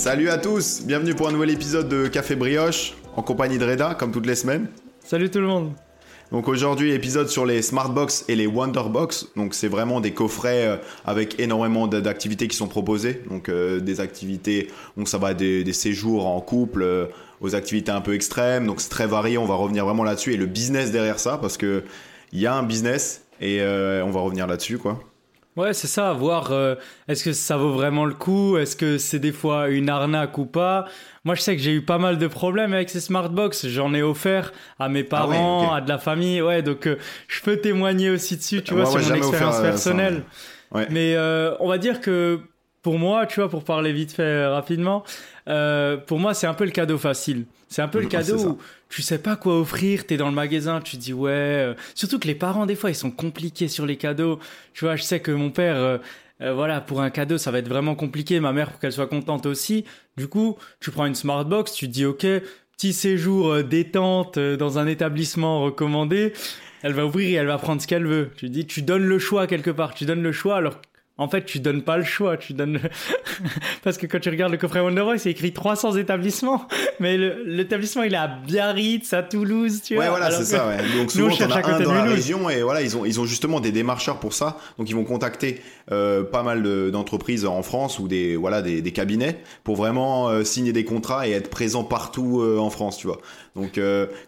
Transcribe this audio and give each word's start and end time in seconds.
Salut 0.00 0.30
à 0.30 0.38
tous, 0.38 0.80
bienvenue 0.86 1.14
pour 1.14 1.28
un 1.28 1.32
nouvel 1.32 1.50
épisode 1.50 1.86
de 1.90 2.08
Café 2.08 2.34
Brioche, 2.34 2.94
en 3.16 3.22
compagnie 3.22 3.58
de 3.58 3.66
Reda, 3.66 3.94
comme 3.94 4.12
toutes 4.12 4.24
les 4.24 4.34
semaines. 4.34 4.66
Salut 5.04 5.28
tout 5.30 5.40
le 5.40 5.46
monde. 5.46 5.74
Donc 6.32 6.48
aujourd'hui, 6.48 6.92
épisode 6.92 7.28
sur 7.28 7.44
les 7.44 7.60
Smartbox 7.60 8.24
et 8.26 8.34
les 8.34 8.46
Wonderbox. 8.46 9.26
Donc 9.36 9.52
c'est 9.52 9.68
vraiment 9.68 10.00
des 10.00 10.12
coffrets 10.12 10.66
euh, 10.66 10.76
avec 11.04 11.38
énormément 11.38 11.86
d'activités 11.86 12.48
qui 12.48 12.56
sont 12.56 12.66
proposées. 12.66 13.20
Donc 13.28 13.50
euh, 13.50 13.78
des 13.78 14.00
activités, 14.00 14.68
donc 14.96 15.06
ça 15.06 15.18
va 15.18 15.34
des, 15.34 15.64
des 15.64 15.74
séjours 15.74 16.26
en 16.26 16.40
couple 16.40 16.82
euh, 16.82 17.04
aux 17.42 17.54
activités 17.54 17.92
un 17.92 18.00
peu 18.00 18.14
extrêmes. 18.14 18.66
Donc 18.66 18.80
c'est 18.80 18.88
très 18.88 19.06
varié, 19.06 19.36
on 19.36 19.44
va 19.44 19.54
revenir 19.54 19.84
vraiment 19.84 20.04
là-dessus. 20.04 20.32
Et 20.32 20.38
le 20.38 20.46
business 20.46 20.92
derrière 20.92 21.18
ça, 21.18 21.36
parce 21.36 21.58
que 21.58 21.84
il 22.32 22.40
y 22.40 22.46
a 22.46 22.54
un 22.54 22.62
business 22.62 23.26
et 23.42 23.60
on 23.62 24.10
va 24.10 24.20
revenir 24.20 24.46
là-dessus 24.46 24.78
quoi. 24.78 24.98
Ouais, 25.60 25.74
c'est 25.74 25.88
ça, 25.88 26.14
voir 26.14 26.52
euh, 26.52 26.74
est-ce 27.06 27.22
que 27.22 27.34
ça 27.34 27.58
vaut 27.58 27.72
vraiment 27.72 28.06
le 28.06 28.14
coup, 28.14 28.56
est-ce 28.56 28.74
que 28.74 28.96
c'est 28.96 29.18
des 29.18 29.32
fois 29.32 29.68
une 29.68 29.90
arnaque 29.90 30.38
ou 30.38 30.46
pas? 30.46 30.86
Moi, 31.24 31.34
je 31.34 31.42
sais 31.42 31.54
que 31.54 31.60
j'ai 31.60 31.74
eu 31.74 31.82
pas 31.82 31.98
mal 31.98 32.16
de 32.16 32.26
problèmes 32.26 32.72
avec 32.72 32.88
ces 32.88 33.00
smartbox, 33.00 33.66
j'en 33.66 33.92
ai 33.92 34.00
offert 34.00 34.54
à 34.78 34.88
mes 34.88 35.02
ah 35.02 35.10
parents, 35.10 35.70
à 35.74 35.82
de 35.82 35.88
la 35.90 35.98
famille, 35.98 36.40
ouais, 36.40 36.62
donc 36.62 36.86
euh, 36.86 36.96
je 37.28 37.42
peux 37.42 37.58
témoigner 37.58 38.08
aussi 38.08 38.38
dessus, 38.38 38.62
tu 38.62 38.72
vois, 38.72 38.86
sur 38.86 39.00
mon 39.00 39.14
expérience 39.14 39.58
euh, 39.58 39.62
personnelle. 39.62 40.22
Mais 40.72 41.14
on 41.60 41.68
va 41.68 41.76
dire 41.76 42.00
que 42.00 42.40
pour 42.82 42.98
moi, 42.98 43.26
tu 43.26 43.40
vois, 43.40 43.48
pour 43.48 43.64
parler 43.64 43.92
vite 43.92 44.12
fait 44.12 44.46
rapidement, 44.46 45.04
pour 46.06 46.18
moi, 46.18 46.34
c'est 46.34 46.46
un 46.46 46.54
peu 46.54 46.64
le 46.64 46.70
cadeau 46.70 46.98
facile. 46.98 47.44
C'est 47.70 47.82
un 47.82 47.88
peu 47.88 48.00
le 48.00 48.08
cadeau 48.08 48.36
où 48.44 48.58
tu 48.90 49.00
sais 49.00 49.18
pas 49.18 49.36
quoi 49.36 49.58
offrir, 49.60 50.04
tu 50.04 50.14
es 50.14 50.16
dans 50.16 50.28
le 50.28 50.34
magasin, 50.34 50.80
tu 50.80 50.96
dis 50.96 51.12
ouais. 51.12 51.30
Euh, 51.30 51.74
surtout 51.94 52.18
que 52.18 52.26
les 52.26 52.34
parents, 52.34 52.66
des 52.66 52.74
fois, 52.74 52.90
ils 52.90 52.96
sont 52.96 53.12
compliqués 53.12 53.68
sur 53.68 53.86
les 53.86 53.96
cadeaux. 53.96 54.40
Tu 54.74 54.84
vois, 54.84 54.96
je 54.96 55.04
sais 55.04 55.20
que 55.20 55.30
mon 55.30 55.50
père, 55.50 55.76
euh, 55.76 55.98
euh, 56.42 56.52
voilà, 56.52 56.80
pour 56.80 57.00
un 57.00 57.10
cadeau, 57.10 57.38
ça 57.38 57.52
va 57.52 57.58
être 57.58 57.68
vraiment 57.68 57.94
compliqué. 57.94 58.40
Ma 58.40 58.52
mère, 58.52 58.70
pour 58.70 58.80
qu'elle 58.80 58.92
soit 58.92 59.06
contente 59.06 59.46
aussi. 59.46 59.84
Du 60.16 60.26
coup, 60.26 60.58
tu 60.80 60.90
prends 60.90 61.06
une 61.06 61.14
smart 61.14 61.44
box, 61.44 61.72
tu 61.72 61.86
te 61.86 61.92
dis 61.92 62.04
ok, 62.04 62.26
petit 62.76 62.92
séjour 62.92 63.62
détente 63.62 64.40
dans 64.40 64.78
un 64.80 64.88
établissement 64.88 65.62
recommandé. 65.62 66.32
Elle 66.82 66.94
va 66.94 67.06
ouvrir 67.06 67.28
et 67.28 67.34
elle 67.34 67.46
va 67.46 67.58
prendre 67.58 67.80
ce 67.80 67.86
qu'elle 67.86 68.06
veut. 68.06 68.30
Tu 68.36 68.48
dis, 68.48 68.66
tu 68.66 68.82
donnes 68.82 69.04
le 69.04 69.18
choix 69.20 69.46
quelque 69.46 69.70
part. 69.70 69.94
Tu 69.94 70.04
donnes 70.04 70.22
le 70.22 70.32
choix 70.32 70.56
alors 70.56 70.80
en 71.20 71.28
fait, 71.28 71.44
tu 71.44 71.60
donnes 71.60 71.82
pas 71.82 71.98
le 71.98 72.04
choix, 72.04 72.38
tu 72.38 72.54
donnes 72.54 72.80
parce 73.84 73.98
que 73.98 74.06
quand 74.06 74.18
tu 74.18 74.30
regardes 74.30 74.52
le 74.52 74.58
coffret 74.58 74.80
Wonderboy, 74.80 75.18
c'est 75.18 75.30
écrit 75.30 75.52
300 75.52 75.96
établissements, 75.96 76.66
mais 76.98 77.18
l'établissement 77.44 78.04
il 78.04 78.14
est 78.14 78.16
à 78.16 78.26
Biarritz, 78.26 79.12
à 79.12 79.22
Toulouse, 79.22 79.82
tu 79.84 79.96
vois. 79.96 80.04
Ouais, 80.04 80.10
voilà, 80.10 80.30
c'est 80.30 80.46
ça. 80.46 80.66
Ouais. 80.66 80.78
Donc 80.96 81.10
souvent, 81.10 81.28
on 81.38 81.50
a 81.50 81.68
un 81.68 81.80
dans 81.80 81.92
la 81.92 82.04
région 82.04 82.48
et 82.48 82.62
voilà, 82.62 82.80
ils 82.80 82.96
ont 82.96 83.04
ils 83.04 83.20
ont 83.20 83.26
justement 83.26 83.60
des 83.60 83.70
démarcheurs 83.70 84.18
pour 84.18 84.32
ça. 84.32 84.56
Donc 84.78 84.88
ils 84.88 84.96
vont 84.96 85.04
contacter 85.04 85.60
euh, 85.92 86.24
pas 86.24 86.42
mal 86.42 86.62
d'entreprises 86.90 87.44
en 87.44 87.62
France 87.62 87.98
ou 87.98 88.08
des 88.08 88.36
voilà 88.36 88.62
des, 88.62 88.80
des 88.80 88.92
cabinets 88.92 89.42
pour 89.62 89.76
vraiment 89.76 90.30
euh, 90.30 90.42
signer 90.42 90.72
des 90.72 90.84
contrats 90.84 91.28
et 91.28 91.32
être 91.32 91.50
présents 91.50 91.84
partout 91.84 92.40
euh, 92.40 92.56
en 92.56 92.70
France, 92.70 92.96
tu 92.96 93.08
vois. 93.08 93.18
Donc 93.56 93.78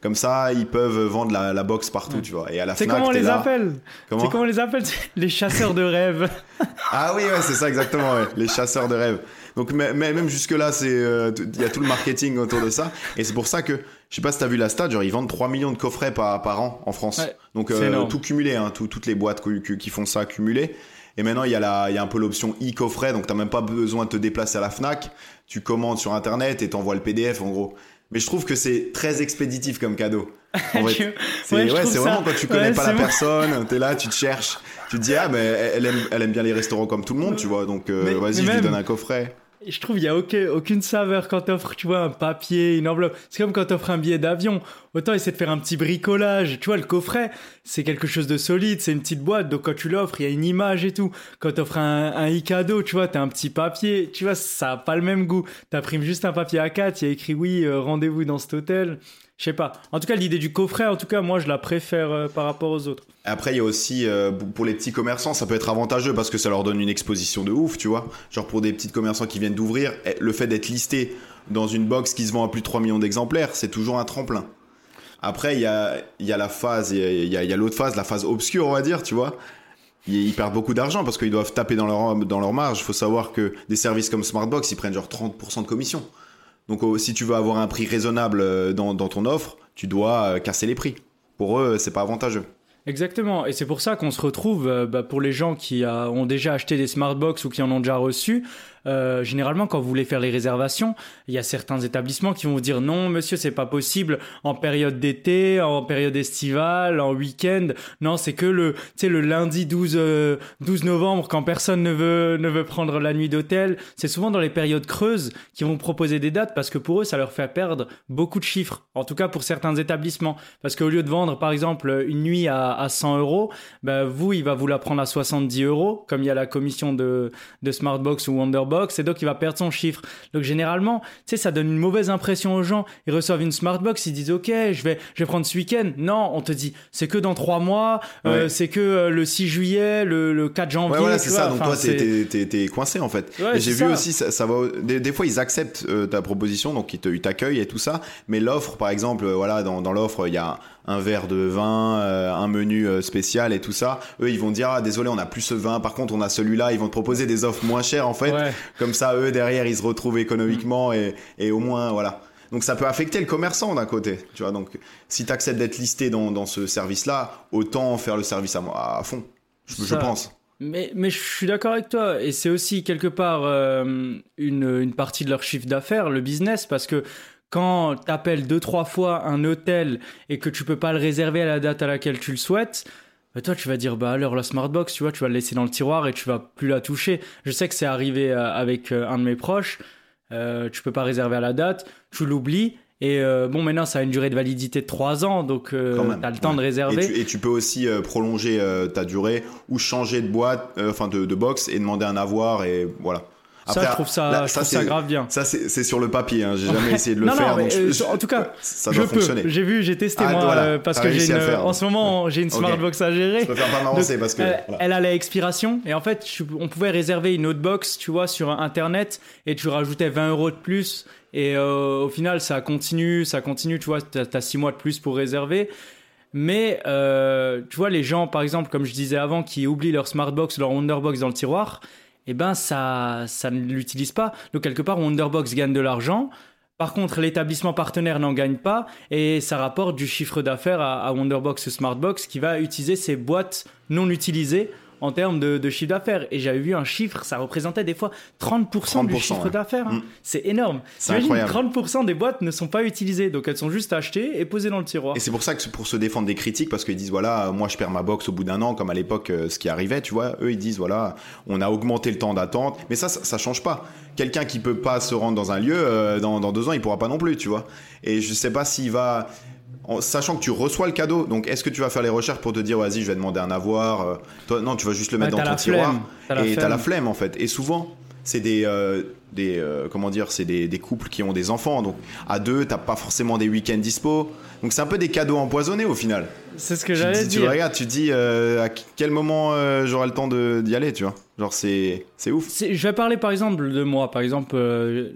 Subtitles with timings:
[0.03, 2.53] comme ça, ils peuvent vendre la, la box partout, tu vois.
[2.53, 3.77] Et à la C'est comment on les appelle?
[4.11, 4.83] C'est comment on les appelle?
[5.17, 6.29] Les chasseurs de rêves.
[6.91, 8.25] ah oui, ouais, c'est ça exactement, ouais.
[8.37, 9.21] les chasseurs de rêves.
[9.57, 12.91] Donc même jusque là, c'est euh, il y a tout le marketing autour de ça,
[13.17, 15.13] et c'est pour ça que je sais pas si t'as vu la stat, genre ils
[15.13, 17.21] vendent 3 millions de coffrets par, par an en France.
[17.55, 19.43] Donc euh, tout cumulé, hein, tout, toutes les boîtes
[19.79, 20.75] qui font ça cumulé.
[21.19, 23.35] Et maintenant, il y a, la, il y a un peu l'option e-coffret, donc t'as
[23.35, 25.11] même pas besoin de te déplacer à la Fnac.
[25.47, 27.75] Tu commandes sur Internet et t'envoies le PDF, en gros
[28.13, 30.31] mais je trouve que c'est très expéditif comme cadeau.
[30.75, 31.15] En fait.
[31.45, 34.59] c'est ouais, vraiment quand tu connais pas la personne, t'es là, tu te cherches,
[34.91, 37.21] tu te dis ah mais elle aime, elle aime bien les restaurants comme tout le
[37.21, 39.35] monde, tu vois, donc euh, vas-y, je lui donne un coffret
[39.67, 43.17] je trouve il y a aucune, saveur quand t'offres, tu vois, un papier, une enveloppe.
[43.31, 44.61] C'est comme quand t'offres un billet d'avion.
[44.95, 46.59] Autant essayer de faire un petit bricolage.
[46.61, 47.31] Tu vois, le coffret,
[47.65, 49.49] c'est quelque chose de solide, c'est une petite boîte.
[49.49, 51.13] Donc quand tu l'offres, il y a une image et tout.
[51.39, 54.11] Quand t'offres un, un e-cadeau, tu vois, t'as un petit papier.
[54.13, 55.47] Tu vois, ça a pas le même goût.
[55.71, 58.99] T'imprimes juste un papier A4, il y a écrit oui, euh, rendez-vous dans cet hôtel.
[59.39, 59.73] Je sais pas.
[59.91, 62.45] En tout cas, l'idée du coffret, en tout cas, moi, je la préfère euh, par
[62.45, 63.05] rapport aux autres.
[63.25, 66.31] Après, il y a aussi, euh, pour les petits commerçants, ça peut être avantageux parce
[66.31, 68.09] que ça leur donne une exposition de ouf, tu vois.
[68.31, 71.17] Genre pour des petits commerçants qui viennent d'ouvrir, eh, le fait d'être listé
[71.51, 74.05] dans une box qui se vend à plus de 3 millions d'exemplaires, c'est toujours un
[74.05, 74.45] tremplin.
[75.23, 77.97] Après, il y a, y a la phase, il y a, y a l'autre phase,
[77.97, 79.39] la phase obscure, on va dire, tu vois.
[80.09, 82.81] Ils, perdent beaucoup d'argent parce qu'ils doivent taper dans leur, dans leur marge.
[82.81, 86.05] Il faut savoir que des services comme Smartbox, ils prennent genre 30% de commission.
[86.69, 90.35] Donc oh, si tu veux avoir un prix raisonnable euh, dans, ton offre, tu dois
[90.35, 90.95] euh, casser les prix.
[91.37, 92.45] Pour eux, c'est pas avantageux.
[92.87, 96.27] Exactement, et c'est pour ça qu'on se retrouve, euh, bah, pour les gens qui ont
[96.27, 98.45] déjà acheté des smartbox ou qui en ont déjà reçu,
[98.87, 100.95] euh, généralement, quand vous voulez faire les réservations,
[101.29, 104.55] il y a certains établissements qui vont vous dire non, monsieur, c'est pas possible en
[104.55, 107.69] période d'été, en période estivale, en week-end.
[108.01, 110.39] Non, c'est que le, tu le lundi 12, 12 euh,
[110.85, 113.77] novembre, quand personne ne veut, ne veut prendre la nuit d'hôtel.
[113.97, 117.05] C'est souvent dans les périodes creuses qu'ils vont proposer des dates parce que pour eux,
[117.05, 118.85] ça leur fait perdre beaucoup de chiffres.
[118.95, 120.37] En tout cas, pour certains établissements.
[120.61, 124.33] Parce qu'au lieu de vendre, par exemple, une nuit à, à 100 euros, ben, vous,
[124.33, 127.31] il va vous la prendre à 70 euros, comme il y a la commission de,
[127.63, 130.01] de Smartbox ou Wonderbox box et donc il va perdre son chiffre.
[130.33, 132.87] Donc généralement, tu sais, ça donne une mauvaise impression aux gens.
[133.07, 135.93] Ils reçoivent une smart box, ils disent ok, je vais, je vais prendre ce week-end.
[135.99, 139.49] Non, on te dit c'est que dans trois mois, euh, c'est que euh, le 6
[139.49, 140.93] juillet, le, 4 janvier.
[140.95, 141.49] Ouais, voilà, c'est ça.
[141.49, 143.33] Donc toi, t'es coincé en fait.
[143.57, 144.55] J'ai vu aussi, ça, va.
[144.83, 148.01] Des, fois, ils acceptent euh, ta proposition, donc ils t'accueillent et tout ça.
[148.29, 152.01] Mais l'offre, par exemple, voilà, dans, dans l'offre, il y a un verre de vin,
[152.01, 154.01] euh, un menu euh, spécial et tout ça.
[154.21, 155.81] Eux, ils vont dire ah désolé, on a plus ce vin.
[155.81, 156.73] Par contre, on a celui-là.
[156.73, 158.35] Ils vont te proposer des offres moins chères en fait.
[158.79, 162.21] Comme ça, eux derrière, ils se retrouvent économiquement et, et au moins voilà.
[162.51, 164.53] Donc ça peut affecter le commerçant d'un côté, tu vois.
[164.53, 164.69] Donc
[165.09, 168.63] si tu acceptes d'être listé dans, dans ce service-là, autant faire le service à,
[168.99, 169.25] à fond,
[169.65, 170.33] je, je pense.
[170.61, 172.23] Mais, mais je suis d'accord avec toi.
[172.23, 176.67] Et c'est aussi quelque part euh, une, une partie de leur chiffre d'affaires, le business,
[176.67, 177.03] parce que
[177.53, 180.01] quand tu appelles deux, trois fois un hôtel
[180.31, 182.87] et que tu peux pas le réserver à la date à laquelle tu le souhaites,
[183.35, 185.55] bah toi, tu vas dire, bah alors la Smartbox, tu vois, tu vas le laisser
[185.55, 187.21] dans le tiroir et tu vas plus la toucher.
[187.45, 189.79] Je sais que c'est arrivé euh, avec euh, un de mes proches.
[190.33, 192.79] Euh, tu peux pas réserver à la date, tu l'oublies.
[193.03, 195.77] Et euh, bon, maintenant, ça a une durée de validité de trois ans, donc tu
[195.77, 197.21] as le temps de réserver.
[197.21, 198.65] Et tu, peux aussi prolonger
[198.95, 202.89] ta durée ou changer de boîte, enfin de, de box et demander un avoir et
[203.01, 203.25] voilà.
[203.67, 205.27] Ça, je trouve ça, ça, grave bien.
[205.29, 206.45] Ça, c'est sur le papier.
[206.45, 206.55] Hein.
[206.57, 207.57] J'ai jamais essayé de le faire.
[207.57, 209.43] Non, euh, en tout cas, ça doit je fonctionner.
[209.47, 212.51] J'ai vu, j'ai testé ah, moi euh, parce que j'ai en ce moment j'ai une
[212.51, 213.41] smartbox à gérer.
[213.41, 216.27] Je préfère pas m'avancer parce que elle, elle, a l'expiration et en fait,
[216.59, 220.51] on pouvait réserver une autre box, tu vois, sur internet et tu rajoutais 20 euros
[220.51, 223.79] de plus et euh, au final, ça continue, ça continue.
[223.79, 225.69] Tu vois, t'as as 6 mois de plus pour réserver.
[226.35, 230.59] Mais tu vois, les gens, par exemple, comme je disais avant, qui oublient leur Smartbox,
[230.59, 231.81] leur Wonderbox dans le tiroir,
[232.27, 234.33] eh ben ça, ça ne l'utilise pas.
[234.53, 236.31] Donc quelque part, Wonderbox gagne de l'argent.
[236.79, 241.13] Par contre, l'établissement partenaire n'en gagne pas et ça rapporte du chiffre d'affaires à, à
[241.13, 244.71] Wonderbox Smartbox qui va utiliser ces boîtes non utilisées
[245.03, 246.27] en termes de, chiffre d'affaires.
[246.31, 249.89] Et j'avais vu un chiffre, ça représentait des fois 30%, du chiffre d'affaires.
[249.89, 249.97] Hein.
[249.97, 250.03] Mm.
[250.23, 250.81] C'est énorme.
[250.99, 254.71] C'est 30% des boîtes ne sont pas utilisées, donc elles sont juste achetées et posées
[254.71, 255.17] dans le tiroir.
[255.17, 257.67] Et c'est pour ça que pour se défendre des critiques, parce qu'ils disent voilà, moi
[257.67, 260.01] je perds ma box au bout d'un an, comme à l'époque euh, ce qui arrivait,
[260.01, 261.17] tu vois, eux ils disent voilà,
[261.49, 263.85] on a augmenté le temps d'attente, mais ça, ça, change pas.
[264.15, 266.81] Quelqu'un qui peut pas se rendre dans un lieu, euh, dans, dans deux ans, il
[266.81, 267.67] pourra pas non plus, tu vois.
[268.05, 269.27] Et je sais pas s'il va
[270.01, 272.53] sachant que tu reçois le cadeau, donc est-ce que tu vas faire les recherches pour
[272.53, 274.15] te dire vas-y je vais demander un avoir euh,
[274.47, 275.95] toi, Non, tu vas juste le mettre dans ton tiroir
[276.45, 277.37] et t'as la flemme en fait.
[277.41, 277.95] Et souvent
[278.25, 281.83] c'est des, euh, des euh, comment dire, c'est des, des, couples qui ont des enfants,
[281.83, 281.97] donc
[282.29, 284.31] à deux t'as pas forcément des week-ends dispo,
[284.63, 286.29] donc c'est un peu des cadeaux empoisonnés au final.
[286.57, 287.41] C'est ce que j'allais dire.
[287.41, 289.51] Tu regardes, tu dis à quel moment
[289.85, 292.47] j'aurai le temps d'y aller, tu vois Genre c'est c'est ouf.
[292.61, 294.57] Je vais parler par exemple de moi, par exemple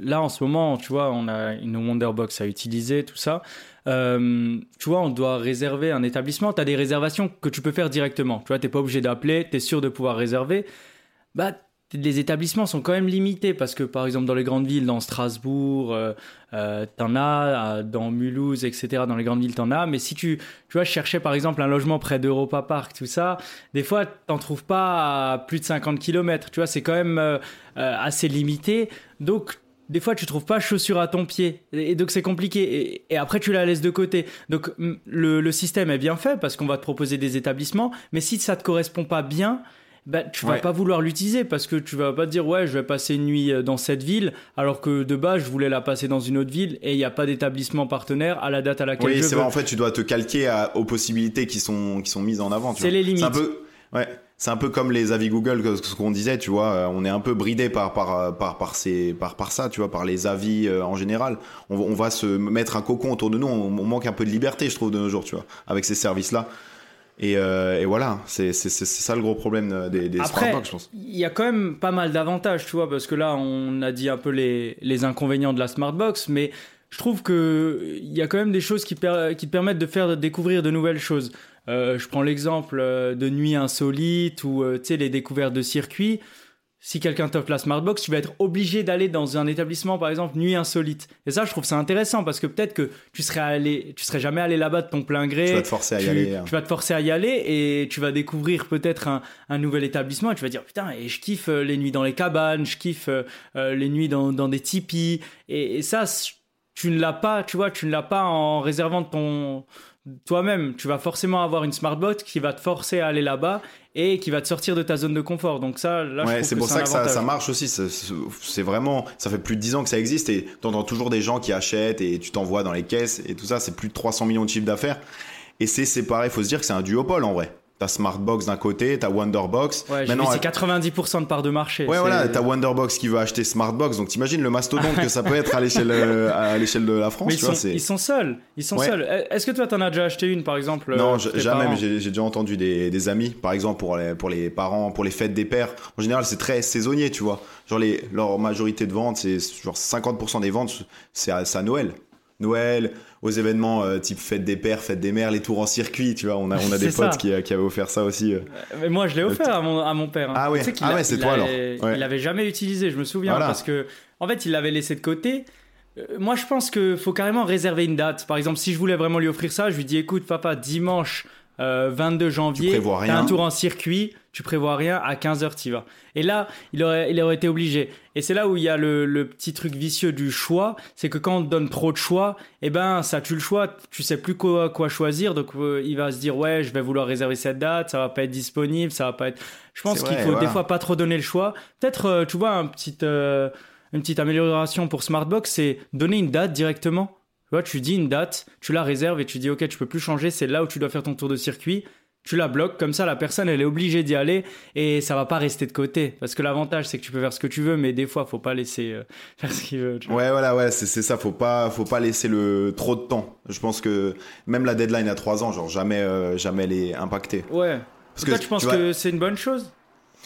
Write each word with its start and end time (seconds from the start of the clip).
là 0.03 0.21
en 0.21 0.29
ce 0.29 0.43
moment, 0.43 0.77
tu 0.77 0.89
vois, 0.89 1.13
on 1.13 1.29
a 1.29 1.53
une 1.53 1.77
Wonderbox 1.77 2.41
à 2.41 2.47
utiliser, 2.47 3.05
tout 3.05 3.17
ça. 3.17 3.43
Euh, 3.87 4.59
tu 4.79 4.89
vois, 4.89 5.01
on 5.01 5.11
doit 5.11 5.39
réserver 5.39 5.93
un 5.93 6.03
établissement. 6.03 6.53
Tu 6.53 6.61
as 6.61 6.65
des 6.65 6.77
réservations 6.77 7.29
que 7.29 7.49
tu 7.49 7.61
peux 7.61 7.73
faire 7.73 7.91
directement. 7.91 8.41
Tu 8.41 8.49
vois, 8.49 8.59
tu 8.59 8.67
n'es 8.67 8.71
pas 8.71 8.81
obligé 8.81 9.01
d'appeler, 9.01 9.47
tu 9.51 9.57
es 9.57 9.61
sûr 9.61 9.81
de 9.81 9.89
pouvoir 9.89 10.17
réserver. 10.17 10.67
Bah, 11.35 11.53
les 11.93 12.19
établissements 12.19 12.67
sont 12.67 12.81
quand 12.81 12.93
même 12.93 13.07
limités 13.07 13.55
parce 13.55 13.75
que, 13.75 13.85
par 13.85 14.07
exemple, 14.07 14.27
dans 14.27 14.35
les 14.35 14.43
grandes 14.43 14.67
villes, 14.67 14.87
dans 14.87 14.99
Strasbourg, 14.99 15.95
euh, 15.95 16.15
euh 16.53 16.85
t'en 16.97 17.15
as, 17.15 17.85
dans 17.85 18.11
Mulhouse, 18.11 18.65
etc., 18.65 19.05
dans 19.07 19.15
les 19.17 19.23
grandes 19.23 19.41
villes, 19.41 19.55
t'en 19.55 19.71
as. 19.71 19.87
Mais 19.87 20.01
si 20.01 20.17
tu, 20.17 20.39
tu 20.39 20.73
vois, 20.73 20.85
cherchais 20.85 21.21
par 21.21 21.35
exemple 21.35 21.63
un 21.63 21.69
logement 21.69 22.01
près 22.01 22.19
d'Europa 22.19 22.63
Park, 22.63 22.93
tout 22.93 23.07
ça, 23.07 23.39
des 23.73 23.85
fois, 23.85 24.05
t'en 24.05 24.39
trouves 24.39 24.65
pas 24.65 25.33
à 25.33 25.39
plus 25.39 25.61
de 25.61 25.65
50 25.65 26.01
km. 26.01 26.51
Tu 26.51 26.59
vois, 26.59 26.67
c'est 26.67 26.83
quand 26.83 26.93
même 26.95 27.19
euh, 27.19 27.39
assez 27.77 28.27
limité. 28.27 28.89
Donc, 29.21 29.61
des 29.89 30.01
fois 30.01 30.15
tu 30.15 30.27
trouves 30.27 30.45
pas 30.45 30.61
chaussure 30.61 30.99
à 30.99 31.09
ton 31.09 31.27
pied. 31.27 31.63
Et 31.73 31.95
donc 31.95 32.11
c'est 32.11 32.23
compliqué. 32.23 33.05
Et, 33.11 33.17
après 33.17 33.41
tu 33.41 33.53
la 33.53 33.65
laisses 33.65 33.81
de 33.81 33.91
côté. 33.91 34.27
Donc 34.49 34.71
le, 35.07 35.53
système 35.53 35.91
est 35.91 35.99
bien 35.99 36.17
fait 36.17 36.39
parce 36.39 36.57
qu'on 36.57 36.67
va 36.67 36.77
te 36.77 36.83
proposer 36.83 37.19
des 37.19 37.37
établissements. 37.37 37.93
Mais 38.13 38.21
si 38.21 38.39
ça 38.39 38.57
te 38.57 38.63
correspond 38.63 39.05
pas 39.05 39.23
bien 39.23 39.63
bah, 40.07 40.23
tu 40.23 40.47
vas 40.47 40.59
pas 40.59 40.71
vouloir 40.71 41.01
l'utiliser 41.01 41.45
parce 41.45 41.67
que 41.67 41.75
tu 41.75 41.97
vas 41.97 42.13
pas 42.13 42.27
te 42.27 42.31
dire 42.31 42.47
ouais 42.47 42.69
je 42.69 42.75
vais 42.75 42.85
passer 42.85 43.17
une 43.17 43.25
nuit 43.25 43.51
euh, 43.51 43.63
dans 43.63 43.77
cette 43.77 44.05
ville 44.05 44.35
alors 44.57 44.81
que 44.81 45.03
de 45.03 45.17
base 45.17 45.43
je 45.43 45.51
voulais 45.51 45.69
la 45.69 45.81
passer 45.81 46.07
dans 46.07 46.21
une 46.21 46.39
autre 46.39 46.53
ville 46.53 46.79
et 46.81 46.93
il 46.93 46.97
n'y 46.97 47.03
a 47.03 47.11
pas 47.11 47.27
d'établissement 47.27 47.89
partenaire 47.89 48.41
à 48.41 48.51
la 48.51 48.63
date 48.63 48.81
à 48.81 48.87
laquelle 48.87 49.11
oui, 49.11 49.23
c'est 49.25 49.35
vrai 49.35 49.45
en 49.45 49.51
fait 49.51 49.65
tu 49.65 49.75
dois 49.75 49.91
te 49.91 50.03
calquer 50.03 50.49
aux 50.77 50.85
possibilités 50.85 51.49
qui 51.49 51.59
sont 51.59 52.03
qui 52.03 52.11
sont 52.13 52.23
mises 52.23 52.41
en 52.41 52.53
avant 52.53 52.73
c'est 52.77 52.93
les 52.93 53.03
limites 53.03 53.25
un 53.25 53.33
peu 53.33 53.63
ouais 53.93 54.07
c'est 54.39 54.51
un 54.51 54.57
peu 54.57 54.69
comme 54.69 54.93
les 54.93 55.13
avis 55.13 55.31
Google, 55.31 55.63
ce 55.83 55.95
qu'on 55.95 56.11
disait, 56.11 56.37
tu 56.37 56.51
vois, 56.51 56.69
euh, 56.73 56.89
on 56.93 57.05
est 57.05 57.11
un 57.11 57.21
peu 57.21 57.33
bridé 57.33 57.71
par 57.71 57.95
par 57.95 58.19
euh, 58.19 58.33
par 58.33 58.59
par, 58.59 58.75
ces, 58.75 59.15
par, 59.15 59.35
par 59.35 59.51
ça, 59.51 59.71
tu 59.71 59.81
vois, 59.81 59.91
par 59.91 60.05
les 60.05 60.27
avis 60.27 60.67
euh, 60.67 60.85
en 60.85 60.95
général. 60.95 61.39
On, 61.71 61.77
on, 61.77 61.95
va 61.95 62.11
se 62.11 62.27
mettre 62.27 62.77
un 62.77 62.83
cocon 62.83 63.13
autour 63.13 63.31
de 63.31 63.39
nous, 63.39 63.47
on, 63.47 63.71
manque 63.71 64.07
un 64.07 64.13
peu 64.13 64.27
de 64.27 64.31
liberté, 64.31 64.69
je 64.69 64.75
trouve, 64.75 64.91
de 64.91 64.99
nos 64.99 65.09
jours, 65.09 65.25
tu 65.25 65.35
vois, 65.35 65.47
avec 65.67 65.87
ces 65.87 65.95
services-là. 65.95 66.49
Et, 67.19 67.33
et, 67.33 67.87
voilà, 67.87 68.19
c'est 68.27 68.53
ça 68.53 69.17
le 69.17 69.23
gros 69.23 69.35
problème 69.35 69.89
des, 69.91 70.11
des 70.11 70.21
Après, 70.21 70.53
je 70.63 70.71
pense. 70.71 70.91
Il 70.93 71.17
y 71.17 71.25
a 71.25 71.31
quand 71.31 71.45
même 71.45 71.77
pas 71.77 71.91
mal 71.91 72.13
d'avantages, 72.13 72.67
tu 72.67 72.73
vois, 72.73 72.91
parce 72.91 73.07
que 73.07 73.15
là, 73.15 73.35
on 73.37 73.81
a 73.81 73.91
dit 73.91 74.11
un 74.11 74.19
peu 74.19 74.29
les, 74.29 74.77
les 74.83 75.05
inconvénients 75.05 75.55
de 75.55 75.59
la 75.59 75.67
Smartbox, 75.67 76.29
mais 76.29 76.51
je 76.91 76.99
trouve 76.99 77.23
qu'il 77.23 78.13
y 78.13 78.21
a 78.21 78.27
quand 78.27 78.37
même 78.37 78.53
des 78.53 78.61
choses 78.61 78.85
qui, 78.85 78.97
qui 79.39 79.47
permettent 79.47 79.79
de 79.79 79.87
faire 79.87 80.15
découvrir 80.19 80.63
de 80.63 80.71
nouvelles 80.71 80.99
choses. 80.99 81.33
Euh, 81.69 81.99
je 81.99 82.09
prends 82.09 82.23
l'exemple 82.23 82.79
euh, 82.81 83.15
de 83.15 83.29
nuits 83.29 83.57
insolites 83.57 84.45
ou 84.45 84.63
euh, 84.63 84.81
les 84.89 85.09
découvertes 85.09 85.53
de 85.53 85.63
circuits. 85.63 86.21
Si 86.79 87.01
quelqu'un 87.01 87.29
t'offre 87.29 87.51
la 87.51 87.59
Smartbox, 87.59 88.03
tu 88.03 88.13
vas 88.13 88.19
être 88.19 88.35
obligé 88.39 88.85
d'aller 88.85 89.09
dans 89.09 89.39
un 89.39 89.49
établissement, 89.49 89.99
par 89.99 90.09
exemple, 90.09 90.39
nuit 90.39 90.55
insolite. 90.55 91.09
Et 91.25 91.33
ça, 91.33 91.45
je 91.45 91.51
trouve 91.51 91.65
ça 91.65 91.77
intéressant 91.77 92.23
parce 92.23 92.39
que 92.39 92.47
peut-être 92.47 92.75
que 92.75 92.91
tu 93.13 93.23
serais 93.23 93.41
allé, 93.41 93.93
tu 93.97 94.05
serais 94.05 94.21
jamais 94.21 94.41
allé 94.41 94.57
là-bas 94.57 94.83
de 94.83 94.91
ton 94.91 95.03
plein 95.03 95.27
gré. 95.27 95.47
Tu 95.47 95.55
vas 95.55 95.63
te 95.63 95.69
forcer 95.69 95.95
à 95.97 96.01
y 96.01 96.09
aller. 96.09 96.37
Hein. 96.37 96.43
Tu 96.45 96.53
vas 96.53 96.63
te 96.63 96.69
forcer 96.69 96.95
à 96.95 97.01
y 97.01 97.11
aller 97.11 97.43
et 97.45 97.89
tu 97.91 97.99
vas 97.99 98.13
découvrir 98.13 98.67
peut-être 98.67 99.09
un, 99.49 99.59
nouvel 99.59 99.83
établissement 99.83 100.31
et 100.31 100.37
tu 100.37 100.43
vas 100.43 100.49
dire 100.49 100.63
putain, 100.65 100.91
et 100.91 101.09
je 101.09 101.19
kiffe 101.19 101.49
les 101.49 101.77
nuits 101.77 101.91
dans 101.91 102.05
les 102.05 102.13
cabanes, 102.13 102.67
je 102.67 102.77
kiffe 102.77 103.09
les 103.55 103.89
nuits 103.89 104.09
dans, 104.09 104.49
des 104.49 104.61
tipis. 104.61 105.23
Et, 105.49 105.79
et 105.79 105.83
ça, 105.83 106.05
tu 106.75 106.91
ne 106.91 107.01
l'as 107.01 107.15
pas, 107.15 107.43
tu 107.43 107.57
vois, 107.57 107.73
tu 107.73 107.87
ne 107.87 107.91
l'as 107.91 108.03
pas 108.03 108.23
en 108.23 108.61
réservant 108.61 109.03
ton, 109.03 109.65
toi-même, 110.25 110.75
tu 110.77 110.89
vas 110.89 110.99
forcément 110.99 111.43
avoir 111.43 111.65
une 111.65 111.73
smartbot 111.73 112.15
qui 112.15 112.39
va 112.39 112.53
te 112.53 112.61
forcer 112.61 113.01
à 113.01 113.09
aller 113.09 113.23
là-bas 113.23 113.61
et 113.95 114.19
qui 114.19 114.31
va 114.31 114.41
te 114.41 114.47
sortir 114.47 114.77
de 114.77 114.83
ta 114.83 114.97
zone 114.97 115.15
de 115.15 115.21
confort. 115.21 115.59
Donc 115.59 115.79
ça, 115.79 116.05
là, 116.05 116.25
ouais, 116.25 116.43
c'est 116.43 116.57
pour 116.57 116.69
ça 116.69 116.83
que 116.83 116.89
ça, 116.89 117.23
marche 117.23 117.49
aussi. 117.49 117.69
C'est 117.69 118.63
vraiment, 118.63 119.05
ça 119.19 119.31
fait 119.31 119.39
plus 119.39 119.57
de 119.57 119.61
10 119.61 119.75
ans 119.77 119.83
que 119.83 119.89
ça 119.89 119.99
existe 119.99 120.29
et 120.29 120.47
t'entends 120.61 120.85
toujours 120.85 121.11
des 121.11 121.23
gens 121.23 121.41
qui 121.41 121.53
achètent 121.53 122.01
et 122.01 122.19
tu 122.19 122.31
t'envoies 122.31 122.63
dans 122.63 122.73
les 122.73 122.85
caisses 122.85 123.23
et 123.27 123.35
tout 123.35 123.47
ça. 123.47 123.59
C'est 123.59 123.75
plus 123.75 123.89
de 123.89 123.95
300 123.95 124.27
millions 124.27 124.45
de 124.45 124.51
chiffres 124.51 124.67
d'affaires. 124.67 125.01
Et 125.59 125.67
c'est 125.67 126.03
pareil, 126.07 126.31
faut 126.31 126.43
se 126.43 126.49
dire 126.49 126.61
que 126.61 126.67
c'est 126.67 126.75
un 126.75 126.83
duopole 126.83 127.25
en 127.25 127.33
vrai. 127.33 127.57
T'as 127.79 127.89
Smartbox 127.89 128.47
d'un 128.47 128.57
côté, 128.57 128.99
t'as 128.99 129.11
Wonderbox. 129.11 129.85
Ouais, 129.91 130.07
Maintenant, 130.07 130.31
c'est 130.31 130.43
90% 130.43 131.21
de 131.21 131.27
part 131.27 131.43
de 131.43 131.51
marché. 131.51 131.87
Ouais, 131.87 131.99
voilà, 131.99 132.27
t'as 132.27 132.41
Wonderbox 132.41 132.97
qui 132.97 133.09
veut 133.09 133.19
acheter 133.19 133.45
Smartbox. 133.45 133.99
Donc 133.99 134.09
t'imagines 134.09 134.41
le 134.41 134.49
mastodonte 134.49 134.97
que 134.97 135.09
ça 135.09 135.23
peut 135.23 135.35
être 135.35 135.55
à 135.55 135.61
l'échelle 135.61 135.91
euh, 135.91 136.33
à 136.33 136.57
l'échelle 136.57 136.87
de 136.87 136.95
la 136.95 137.11
France. 137.11 137.35
ils, 137.35 137.39
sont, 137.39 137.53
ils, 137.53 137.81
sont, 137.81 137.99
seuls. 137.99 138.39
Ils 138.57 138.65
sont 138.65 138.79
seuls. 138.79 139.27
Est-ce 139.31 139.45
que 139.45 139.51
toi 139.51 139.67
t'en 139.67 139.83
as 139.83 139.91
déjà 139.91 140.05
acheté 140.05 140.27
une 140.27 140.43
par 140.43 140.57
exemple 140.57 140.97
Non, 140.97 141.19
jamais. 141.19 141.77
J'ai 141.77 141.99
déjà 141.99 142.23
entendu 142.23 142.57
des, 142.57 142.89
des, 142.89 143.09
amis, 143.11 143.29
par 143.29 143.53
exemple 143.53 143.79
pour 143.79 143.99
les 143.99 144.15
pour 144.15 144.31
les 144.31 144.49
parents, 144.49 144.91
pour 144.91 145.05
les 145.05 145.11
fêtes 145.11 145.35
des 145.35 145.45
pères. 145.45 145.75
En 145.99 146.03
général, 146.03 146.25
c'est 146.25 146.39
très 146.39 146.63
saisonnier, 146.63 147.11
tu 147.11 147.25
vois. 147.25 147.43
Genre 147.67 147.79
les 147.79 148.09
leur 148.11 148.39
majorité 148.39 148.87
de 148.87 148.93
ventes, 148.95 149.19
c'est 149.19 149.39
genre 149.63 149.75
50% 149.77 150.41
des 150.41 150.51
ventes, 150.51 150.87
c'est 151.13 151.31
à, 151.31 151.43
à 151.53 151.63
Noël. 151.63 151.93
Noël, 152.39 152.93
aux 153.23 153.31
événements 153.31 153.83
euh, 153.83 153.99
type 153.99 154.19
fête 154.19 154.45
des 154.45 154.57
pères, 154.57 154.81
fête 154.81 155.01
des 155.01 155.13
mères, 155.13 155.31
les 155.31 155.41
tours 155.41 155.59
en 155.59 155.67
circuit, 155.67 156.15
tu 156.15 156.27
vois. 156.27 156.37
On 156.37 156.51
a, 156.51 156.59
on 156.59 156.73
a 156.73 156.79
des 156.79 156.91
potes 156.91 157.17
qui, 157.17 157.43
qui, 157.43 157.55
avaient 157.55 157.63
offert 157.63 157.89
ça 157.89 158.05
aussi. 158.05 158.35
Euh. 158.35 158.41
Mais 158.81 158.89
moi, 158.89 159.09
je 159.09 159.17
l'ai 159.17 159.23
offert 159.23 159.55
à 159.55 159.63
mon, 159.63 159.81
à 159.81 159.95
mon 159.95 160.09
père. 160.09 160.31
Hein. 160.31 160.35
Ah 160.37 160.51
oui, 160.51 160.61
ah 160.83 160.95
ouais, 160.95 161.05
c'est 161.05 161.19
toi 161.19 161.33
alors. 161.33 161.49
Il 161.49 161.99
l'avait 161.99 162.19
jamais 162.19 162.47
utilisé, 162.47 162.91
je 162.91 162.97
me 162.97 163.05
souviens, 163.05 163.39
parce 163.39 163.63
que 163.63 163.87
en 164.21 164.29
fait, 164.29 164.47
il 164.47 164.53
l'avait 164.53 164.71
laissé 164.71 164.95
de 164.95 165.01
côté. 165.01 165.45
Euh, 165.99 166.05
moi, 166.19 166.35
je 166.35 166.47
pense 166.47 166.71
qu'il 166.71 166.97
faut 166.97 167.13
carrément 167.13 167.45
réserver 167.45 167.85
une 167.85 167.97
date. 167.97 168.27
Par 168.27 168.37
exemple, 168.37 168.59
si 168.59 168.73
je 168.73 168.79
voulais 168.79 168.97
vraiment 168.97 169.19
lui 169.19 169.29
offrir 169.29 169.53
ça, 169.53 169.71
je 169.71 169.77
lui 169.77 169.85
dis 169.85 169.97
écoute, 169.97 170.27
papa, 170.27 170.57
dimanche 170.57 171.27
22 171.59 172.31
janvier, 172.31 172.81
un 173.09 173.25
tour 173.25 173.41
en 173.41 173.51
circuit 173.51 174.13
tu 174.37 174.43
prévois 174.43 174.77
rien, 174.77 175.01
à 175.03 175.15
15h 175.15 175.55
tu 175.55 175.71
vas. 175.71 175.87
Et 176.15 176.23
là, 176.23 176.47
il 176.75 176.85
aurait, 176.85 177.11
il 177.11 177.19
aurait 177.23 177.37
été 177.37 177.49
obligé. 177.49 177.89
Et 178.15 178.21
c'est 178.21 178.35
là 178.35 178.47
où 178.47 178.59
il 178.59 178.63
y 178.63 178.69
a 178.69 178.77
le, 178.77 179.31
petit 179.31 179.55
truc 179.55 179.75
vicieux 179.75 180.13
du 180.13 180.31
choix, 180.31 180.77
c'est 180.95 181.09
que 181.09 181.17
quand 181.17 181.39
on 181.39 181.43
te 181.43 181.49
donne 181.49 181.71
trop 181.71 181.91
de 181.91 181.97
choix, 181.97 182.37
eh 182.61 182.69
ben 182.69 183.03
ça 183.03 183.23
tue 183.23 183.33
le 183.33 183.41
choix, 183.41 183.79
tu 183.91 184.03
sais 184.03 184.19
plus 184.21 184.35
quoi, 184.35 184.69
quoi 184.69 184.91
choisir, 184.91 185.33
donc 185.33 185.55
euh, 185.57 185.81
il 185.83 185.97
va 185.97 186.13
se 186.13 186.19
dire 186.19 186.37
ouais, 186.37 186.63
je 186.63 186.71
vais 186.75 186.83
vouloir 186.83 187.07
réserver 187.07 187.35
cette 187.35 187.59
date, 187.59 187.89
ça 187.89 187.97
va 187.97 188.11
pas 188.11 188.25
être 188.25 188.31
disponible, 188.31 188.93
ça 188.93 189.07
va 189.07 189.15
pas 189.15 189.29
être. 189.29 189.43
Je 189.73 189.81
pense 189.81 190.03
qu'il 190.03 190.19
faut 190.19 190.39
des 190.39 190.49
fois 190.49 190.67
pas 190.67 190.79
trop 190.79 190.97
donner 190.97 191.17
le 191.17 191.23
choix. 191.23 191.55
Peut-être, 191.81 192.05
euh, 192.05 192.25
tu 192.27 192.37
vois, 192.37 192.51
un 192.51 192.67
petit, 192.67 192.99
euh, 193.05 193.49
une 193.95 194.03
petite 194.03 194.19
amélioration 194.19 194.87
pour 194.87 195.03
Smartbox, 195.03 195.51
c'est 195.51 195.79
donner 195.95 196.19
une 196.19 196.31
date 196.31 196.53
directement. 196.53 197.17
Tu 197.47 197.51
vois, 197.53 197.63
tu 197.63 197.81
dis 197.81 197.95
une 197.95 198.09
date, 198.09 198.47
tu 198.61 198.73
la 198.73 198.83
réserves 198.83 199.21
et 199.21 199.25
tu 199.25 199.39
dis 199.39 199.51
ok, 199.51 199.69
tu 199.69 199.79
peux 199.79 199.87
plus 199.87 200.01
changer, 200.01 200.31
c'est 200.31 200.47
là 200.47 200.63
où 200.63 200.67
tu 200.67 200.79
dois 200.79 200.89
faire 200.89 201.03
ton 201.03 201.15
tour 201.15 201.29
de 201.29 201.37
circuit 201.37 201.85
tu 202.27 202.37
la 202.37 202.49
bloques, 202.49 202.77
comme 202.77 202.93
ça 202.93 203.07
la 203.07 203.17
personne 203.17 203.49
elle 203.49 203.61
est 203.61 203.65
obligée 203.65 204.03
d'y 204.03 204.17
aller 204.17 204.45
et 204.75 205.01
ça 205.01 205.15
va 205.15 205.25
pas 205.25 205.39
rester 205.39 205.65
de 205.67 205.73
côté. 205.73 206.15
Parce 206.21 206.35
que 206.35 206.43
l'avantage 206.43 206.87
c'est 206.87 206.99
que 206.99 207.05
tu 207.05 207.13
peux 207.13 207.21
faire 207.21 207.33
ce 207.33 207.41
que 207.41 207.47
tu 207.47 207.63
veux, 207.63 207.77
mais 207.77 207.93
des 207.93 208.07
fois 208.07 208.27
faut 208.27 208.41
pas 208.41 208.53
laisser 208.53 208.93
euh, 208.93 209.05
faire 209.39 209.53
ce 209.53 209.63
qu'il 209.63 209.79
veut. 209.79 210.01
Ouais, 210.11 210.31
voilà, 210.31 210.55
ouais, 210.55 210.71
c'est 210.71 210.87
ça, 210.87 211.17
faut 211.17 211.33
pas, 211.33 211.71
faut 211.71 211.85
pas 211.85 212.01
laisser 212.01 212.29
le 212.29 212.75
trop 212.77 212.97
de 212.97 213.03
temps. 213.03 213.39
Je 213.49 213.61
pense 213.61 213.81
que 213.81 214.15
même 214.47 214.65
la 214.65 214.75
deadline 214.75 215.09
à 215.09 215.15
3 215.15 215.45
ans, 215.45 215.53
genre 215.53 215.69
jamais, 215.69 216.01
euh, 216.01 216.37
jamais 216.37 216.65
elle 216.65 216.73
est 216.73 216.95
impactée. 216.95 217.45
Ouais. 217.51 217.81
Parce 218.15 218.25
que 218.25 218.39
tu 218.43 218.49
penses 218.49 218.67
que 218.67 218.93
c'est 218.93 219.11
une 219.11 219.19
bonne 219.19 219.37
chose? 219.37 219.71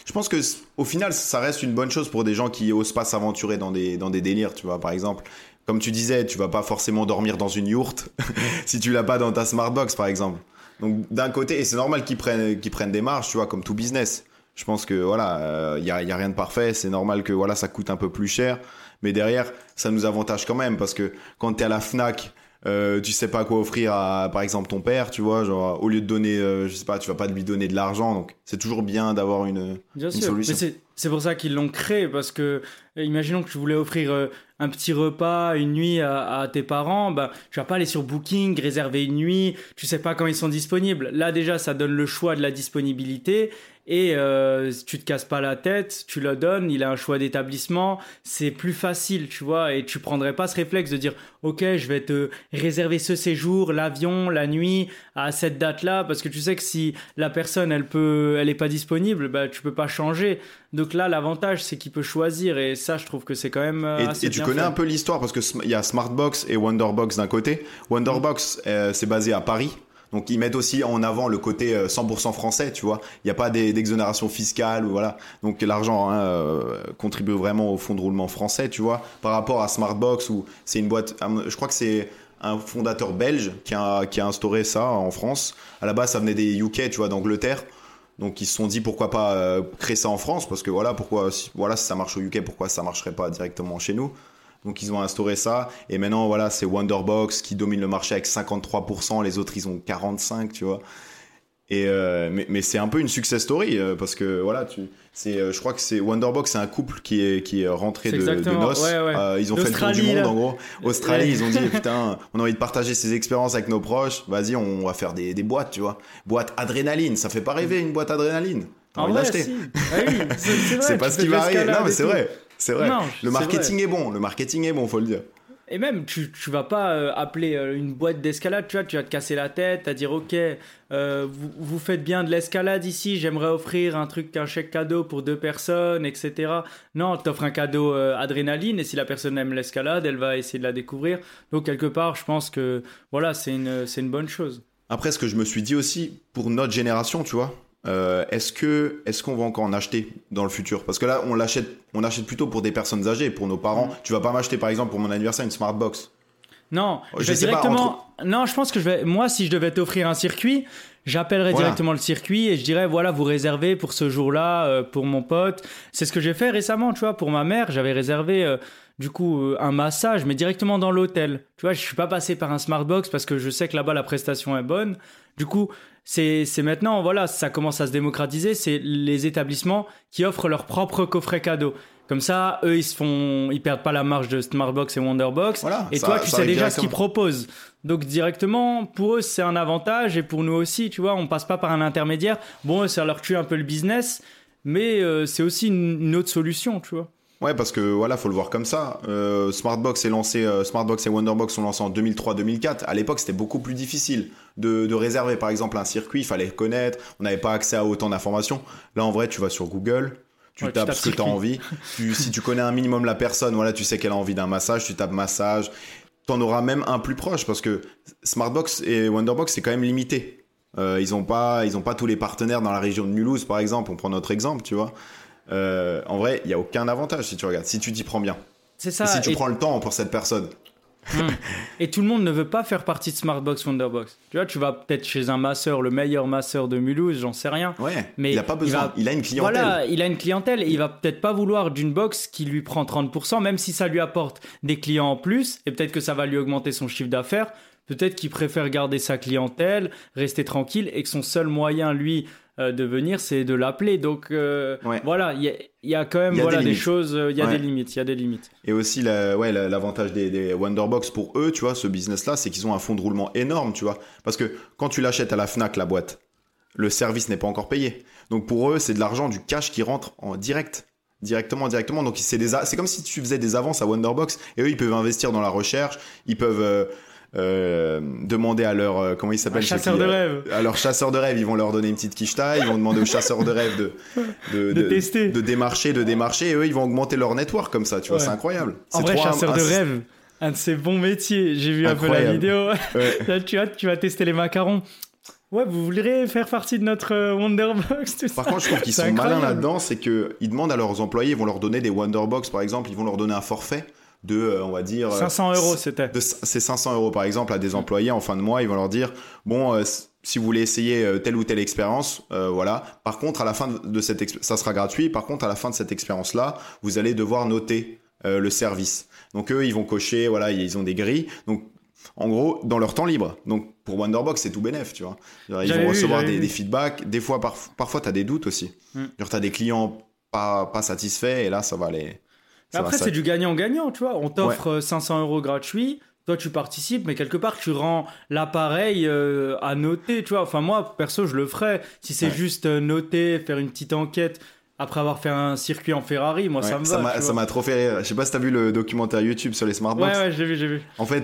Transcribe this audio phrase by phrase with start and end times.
[0.06, 0.36] Je pense que
[0.78, 3.70] au final, ça reste une bonne chose pour des gens qui osent pas s'aventurer dans
[3.70, 4.80] des, dans des délires, tu vois.
[4.80, 5.24] Par exemple,
[5.66, 8.08] comme tu disais, tu vas pas forcément dormir dans une yourte
[8.66, 10.40] si tu l'as pas dans ta smartbox, par exemple.
[10.80, 13.62] Donc d'un côté, et c'est normal qu'ils prennent, qu'ils prennent des marges, tu vois, comme
[13.62, 14.24] tout business.
[14.54, 16.74] Je pense que voilà, il euh, y, a, rien de parfait.
[16.74, 18.58] C'est normal que voilà, ça coûte un peu plus cher,
[19.02, 22.32] mais derrière, ça nous avantage quand même parce que quand tu es à la Fnac,
[22.66, 25.88] euh, tu sais pas quoi offrir à par exemple ton père, tu vois, genre au
[25.88, 28.36] lieu de donner, euh, je sais pas, tu vas pas lui donner de l'argent, donc
[28.44, 30.22] c'est toujours bien d'avoir une, bien sûr.
[30.22, 30.56] solution.
[30.60, 32.60] Mais c'est pour ça qu'ils l'ont créé parce que
[32.96, 37.58] imaginons que tu voulais offrir un petit repas, une nuit à, tes parents, bah, tu
[37.58, 41.08] vas pas aller sur Booking, réserver une nuit, tu sais pas quand ils sont disponibles.
[41.14, 43.50] Là déjà, ça donne le choix de la disponibilité
[43.90, 47.18] et euh, tu te casses pas la tête, tu le donnes, il a un choix
[47.18, 51.64] d'établissement, c'est plus facile, tu vois, et tu prendrais pas ce réflexe de dire ok,
[51.76, 56.38] je vais te réserver ce séjour, l'avion, la nuit à cette date-là, parce que tu
[56.38, 59.88] sais que si la personne elle peut, elle est pas disponible, bah tu peux pas
[59.88, 60.38] changer.
[60.72, 63.84] Donc là, l'avantage c'est qu'il peut choisir, et ça, je trouve que c'est quand même
[63.98, 66.56] et, assez Et tu connais un peu l'histoire parce que il y a Smartbox et
[66.56, 67.66] Wonderbox d'un côté.
[67.90, 69.76] Wonderbox, euh, c'est basé à Paris.
[70.12, 73.00] Donc ils mettent aussi en avant le côté 100% euh, français, tu vois.
[73.24, 75.16] Il n'y a pas d'exonération fiscale voilà.
[75.42, 79.02] Donc l'argent hein, euh, contribue vraiment au fonds de roulement français, tu vois.
[79.22, 81.14] Par rapport à Smartbox où c'est une boîte,
[81.46, 82.08] je crois que c'est
[82.40, 85.54] un fondateur belge qui a, instauré ça en France.
[85.80, 87.62] À la base, ça venait des UK, tu vois, d'Angleterre.
[88.18, 90.46] Donc ils se sont dit pourquoi pas euh, créer ça en France?
[90.46, 93.78] Parce que voilà pourquoi voilà si ça marche au UK pourquoi ça marcherait pas directement
[93.78, 94.12] chez nous?
[94.64, 95.68] Donc ils ont instauré ça.
[95.88, 99.78] Et maintenant voilà c'est Wonderbox qui domine le marché avec 53%, les autres ils ont
[99.78, 100.80] 45, tu vois.
[101.72, 104.88] Et euh, mais, mais c'est un peu une success story euh, parce que voilà tu
[105.12, 108.10] c'est euh, je crois que c'est Wonderbox c'est un couple qui est qui est rentré
[108.10, 108.84] de, de, noces.
[109.38, 110.58] ils ont fait le tour du monde en gros.
[110.82, 114.24] Australie ils ont dit putain on a envie de partager ces expériences avec nos proches.
[114.26, 115.98] Vas-y on va faire des, des boîtes tu vois.
[116.26, 118.64] Boîte adrénaline ça fait pas rêver une boîte adrénaline.
[118.92, 120.34] T'as envie d'acheter ah
[120.82, 122.28] c'est pas ce qui va arriver non mais c'est vrai
[122.60, 122.88] c'est vrai.
[123.22, 124.10] le marketing est, bon.
[124.10, 125.22] Le marketing est bon, faut le dire.
[125.72, 128.96] Et même, tu, tu vas pas euh, appeler euh, une boîte d'escalade, tu vois, tu
[128.96, 132.84] vas te casser la tête, à dire, ok, euh, vous, vous, faites bien de l'escalade
[132.84, 136.52] ici, j'aimerais offrir un truc, un chèque cadeau pour deux personnes, etc.
[136.96, 140.64] Non, t'offres un cadeau adrénaline, et si la personne aime l'escalade, elle va essayer de
[140.64, 141.20] la découvrir.
[141.52, 144.64] Donc, quelque part, je pense que, voilà, c'est une, c'est une bonne chose.
[144.88, 147.54] Après, ce que je me suis dit aussi, pour notre génération, tu vois,
[147.86, 150.84] euh, est-ce que est-ce qu'on va encore en acheter dans le futur?
[150.84, 153.86] Parce que là, on l'achète, on achète plutôt pour des personnes âgées, pour nos parents.
[153.86, 153.96] Mm.
[154.04, 156.10] Tu vas pas m'acheter, par exemple, pour mon anniversaire, une smart box.
[156.72, 158.06] Non, je, vais directement.
[158.24, 159.04] Non, je pense que je vais.
[159.04, 160.66] Moi, si je devais t'offrir un circuit,
[161.04, 165.04] j'appellerais directement le circuit et je dirais voilà, vous réservez pour ce jour-là euh, pour
[165.04, 165.66] mon pote.
[165.90, 168.44] C'est ce que j'ai fait récemment, tu vois, pour ma mère, j'avais réservé.
[168.44, 168.56] Euh,
[168.98, 171.42] du coup un massage mais directement dans l'hôtel.
[171.56, 173.94] Tu vois, je suis pas passé par un smartbox parce que je sais que là-bas
[173.94, 174.98] la prestation est bonne.
[175.38, 175.70] Du coup,
[176.04, 178.54] c'est maintenant, voilà, ça commence à se démocratiser.
[178.54, 181.74] C'est les établissements qui offrent leur propre coffret cadeau.
[182.08, 185.64] Comme ça, eux, ils se font, ils perdent pas la marge de Smartbox et Wonderbox.
[185.92, 187.46] et toi, tu sais déjà ce qu'ils proposent.
[187.84, 191.44] Donc directement, pour eux, c'est un avantage et pour nous aussi, tu vois, on passe
[191.44, 192.38] pas par un intermédiaire.
[192.64, 194.22] Bon, ça leur tue un peu le business,
[194.64, 197.08] mais euh, c'est aussi une autre solution, tu vois.
[197.40, 199.00] Ouais, parce que voilà, faut le voir comme ça.
[199.08, 202.84] Euh, Smartbox est lancé, euh, Smartbox et Wonderbox sont lancés en 2003-2004.
[202.84, 206.20] À l'époque, c'était beaucoup plus difficile de, de, réserver, par exemple, un circuit.
[206.20, 206.98] Il fallait connaître.
[207.18, 208.60] On n'avait pas accès à autant d'informations.
[208.94, 210.18] Là, en vrai, tu vas sur Google,
[210.54, 211.58] tu tapes ce que tu as envie.
[211.96, 214.84] si tu connais un minimum la personne, voilà, tu sais qu'elle a envie d'un massage,
[214.84, 215.70] tu tapes massage.
[216.26, 217.80] Tu en auras même un plus proche parce que
[218.22, 220.44] Smartbox et Wonderbox, c'est quand même limité.
[220.78, 223.44] Euh, ils n'ont pas, ils ont pas tous les partenaires dans la région de Mulhouse,
[223.44, 223.90] par exemple.
[223.90, 224.92] On prend notre exemple, tu vois.
[225.52, 228.20] Euh, en vrai, il n'y a aucun avantage si tu regardes, si tu t'y prends
[228.20, 228.36] bien.
[228.78, 229.06] C'est ça.
[229.06, 230.48] si tu prends le temps pour cette personne.
[231.14, 231.28] Hmm.
[231.80, 234.18] Et tout le monde ne veut pas faire partie de Smartbox Wonderbox.
[234.30, 237.48] Tu vois, tu vas peut-être chez un masseur, le meilleur masseur de Mulhouse, j'en sais
[237.48, 237.74] rien.
[237.78, 238.12] Ouais.
[238.16, 238.92] Mais il n'a pas besoin.
[238.96, 239.60] Il, a une clientèle.
[239.60, 242.62] Voilà, il a une clientèle et il va peut-être pas vouloir d'une box qui lui
[242.62, 246.14] prend 30%, même si ça lui apporte des clients en plus et peut-être que ça
[246.14, 247.50] va lui augmenter son chiffre d'affaires.
[247.86, 252.28] Peut-être qu'il préfère garder sa clientèle, rester tranquille et que son seul moyen, lui,
[252.60, 253.98] euh, de venir, c'est de l'appeler.
[253.98, 257.58] Donc euh, voilà, il y, a quand même voilà, des, choses, il y a des
[257.58, 258.50] limites, il y a des limites.
[258.64, 262.50] Et aussi, la, ouais, l'avantage des, des, Wonderbox pour eux, tu vois, ce business-là, c'est
[262.50, 263.98] qu'ils ont un fonds de roulement énorme, tu vois.
[264.24, 266.20] Parce que quand tu l'achètes à la Fnac, la boîte,
[266.74, 268.04] le service n'est pas encore payé.
[268.30, 270.86] Donc pour eux, c'est de l'argent, du cash qui rentre en direct
[271.22, 274.62] directement directement donc c'est des c'est comme si tu faisais des avances à Wonderbox et
[274.62, 276.86] eux ils peuvent investir dans la recherche ils peuvent euh,
[277.36, 280.42] euh, demander à leur euh, comment ils s'appellent chasseur de rêve.
[280.52, 283.00] à leur chasseur de rêve ils vont leur donner une petite quicheta ils vont demander
[283.00, 283.92] aux chasseurs de rêve de
[284.52, 285.28] de, de, tester.
[285.28, 288.18] de démarcher de démarcher et eux ils vont augmenter leur network comme ça tu vois
[288.18, 288.74] c'est incroyable.
[288.92, 290.00] En vrai chasseur de rêve
[290.40, 291.54] un de ces bons métiers.
[291.54, 292.68] J'ai vu un peu la vidéo.
[293.28, 294.82] Là, tu vas tu vas tester les macarons.
[295.52, 298.94] Ouais, vous voudriez faire partie de notre euh, Wonderbox, tout Par contre, je trouve qu'ils
[298.94, 302.50] sont malins là-dedans, c'est qu'ils demandent à leurs employés, ils vont leur donner des Wonderbox,
[302.50, 303.84] par exemple, ils vont leur donner un forfait
[304.22, 305.12] de, euh, on va dire...
[305.12, 306.10] 500 euros, c'était.
[306.18, 308.88] C'est 500 euros, par exemple, à des employés en fin de mois, ils vont leur
[308.88, 309.12] dire,
[309.46, 309.82] bon, euh,
[310.22, 313.00] si vous voulez essayer telle ou telle expérience, voilà.
[313.04, 315.08] Par contre, à la fin de cette ça sera gratuit.
[315.08, 319.08] Par contre, à la fin de cette expérience-là, vous allez devoir noter le service.
[319.32, 321.26] Donc eux, ils vont cocher, voilà, ils ont des grilles.
[321.46, 321.62] Donc
[322.16, 323.36] en gros, dans leur temps libre.
[323.46, 325.16] Donc, pour Wonderbox, c'est tout bénef, tu vois.
[325.48, 327.08] Ils vont recevoir des, feedbacks.
[327.08, 328.72] Des fois, parfois, tu as des doutes aussi.
[328.94, 329.04] Mm.
[329.18, 329.98] Genre, tu as des clients
[330.30, 331.86] pas, pas satisfaits et là, ça va
[332.74, 334.16] après, c'est du gagnant-gagnant, tu vois.
[334.16, 336.00] On t'offre 500 euh, euros gratuits.
[336.26, 340.42] Toi, tu participes, mais quelque part, tu rends l'appareil euh, à noter, tu vois.
[340.42, 341.80] Enfin, moi, perso, je le ferais.
[342.02, 344.40] Si c'est juste euh, noter, faire une petite enquête
[344.80, 347.20] après avoir fait un circuit en Ferrari, moi ça me va.
[347.20, 347.98] Ça m'a trop fait rire.
[347.98, 350.16] Je sais pas si t'as vu le documentaire YouTube sur les smartbox.
[350.16, 350.80] Ouais, ouais, j'ai vu, j'ai vu.
[350.96, 351.22] En fait,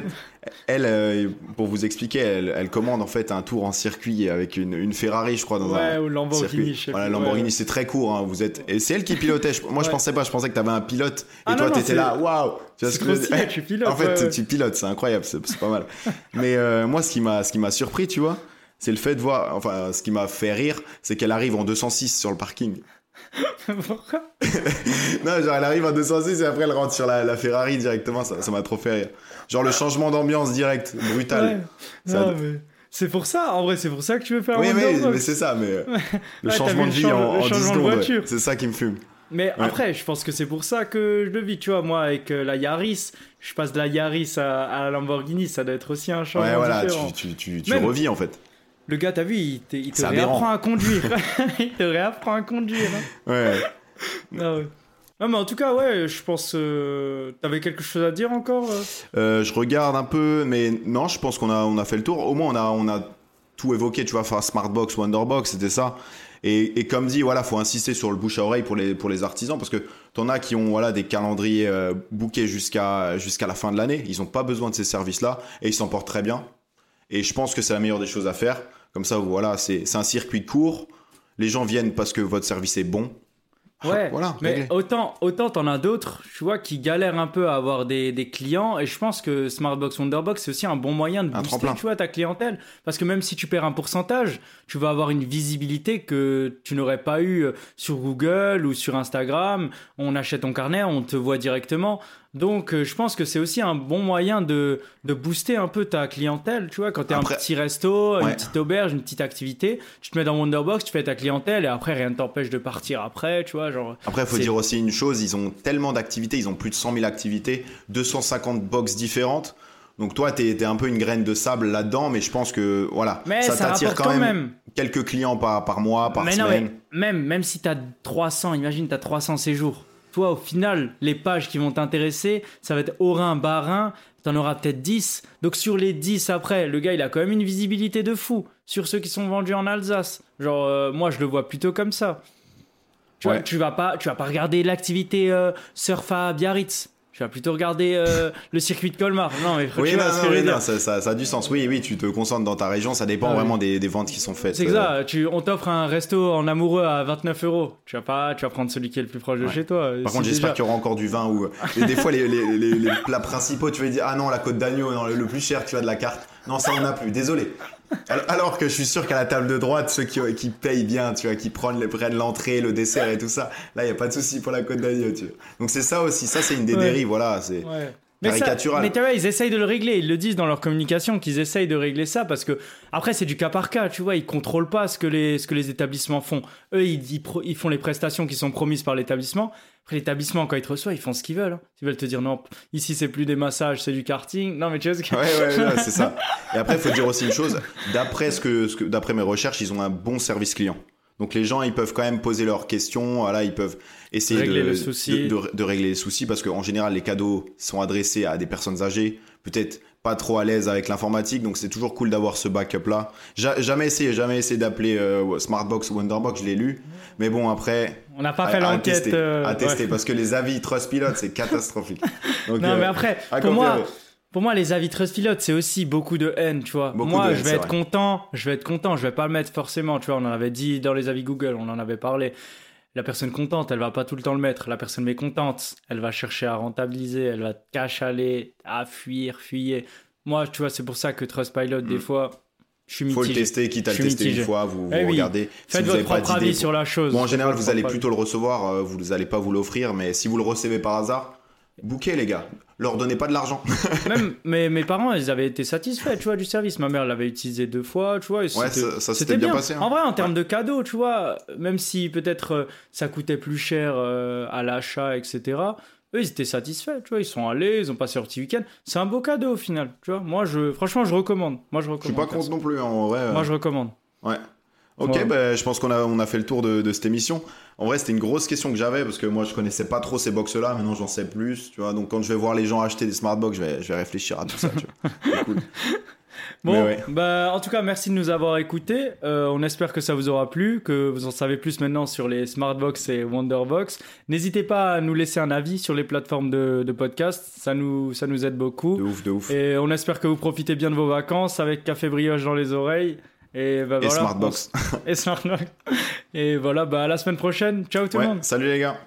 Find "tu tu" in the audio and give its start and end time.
47.14-47.60, 47.34-47.74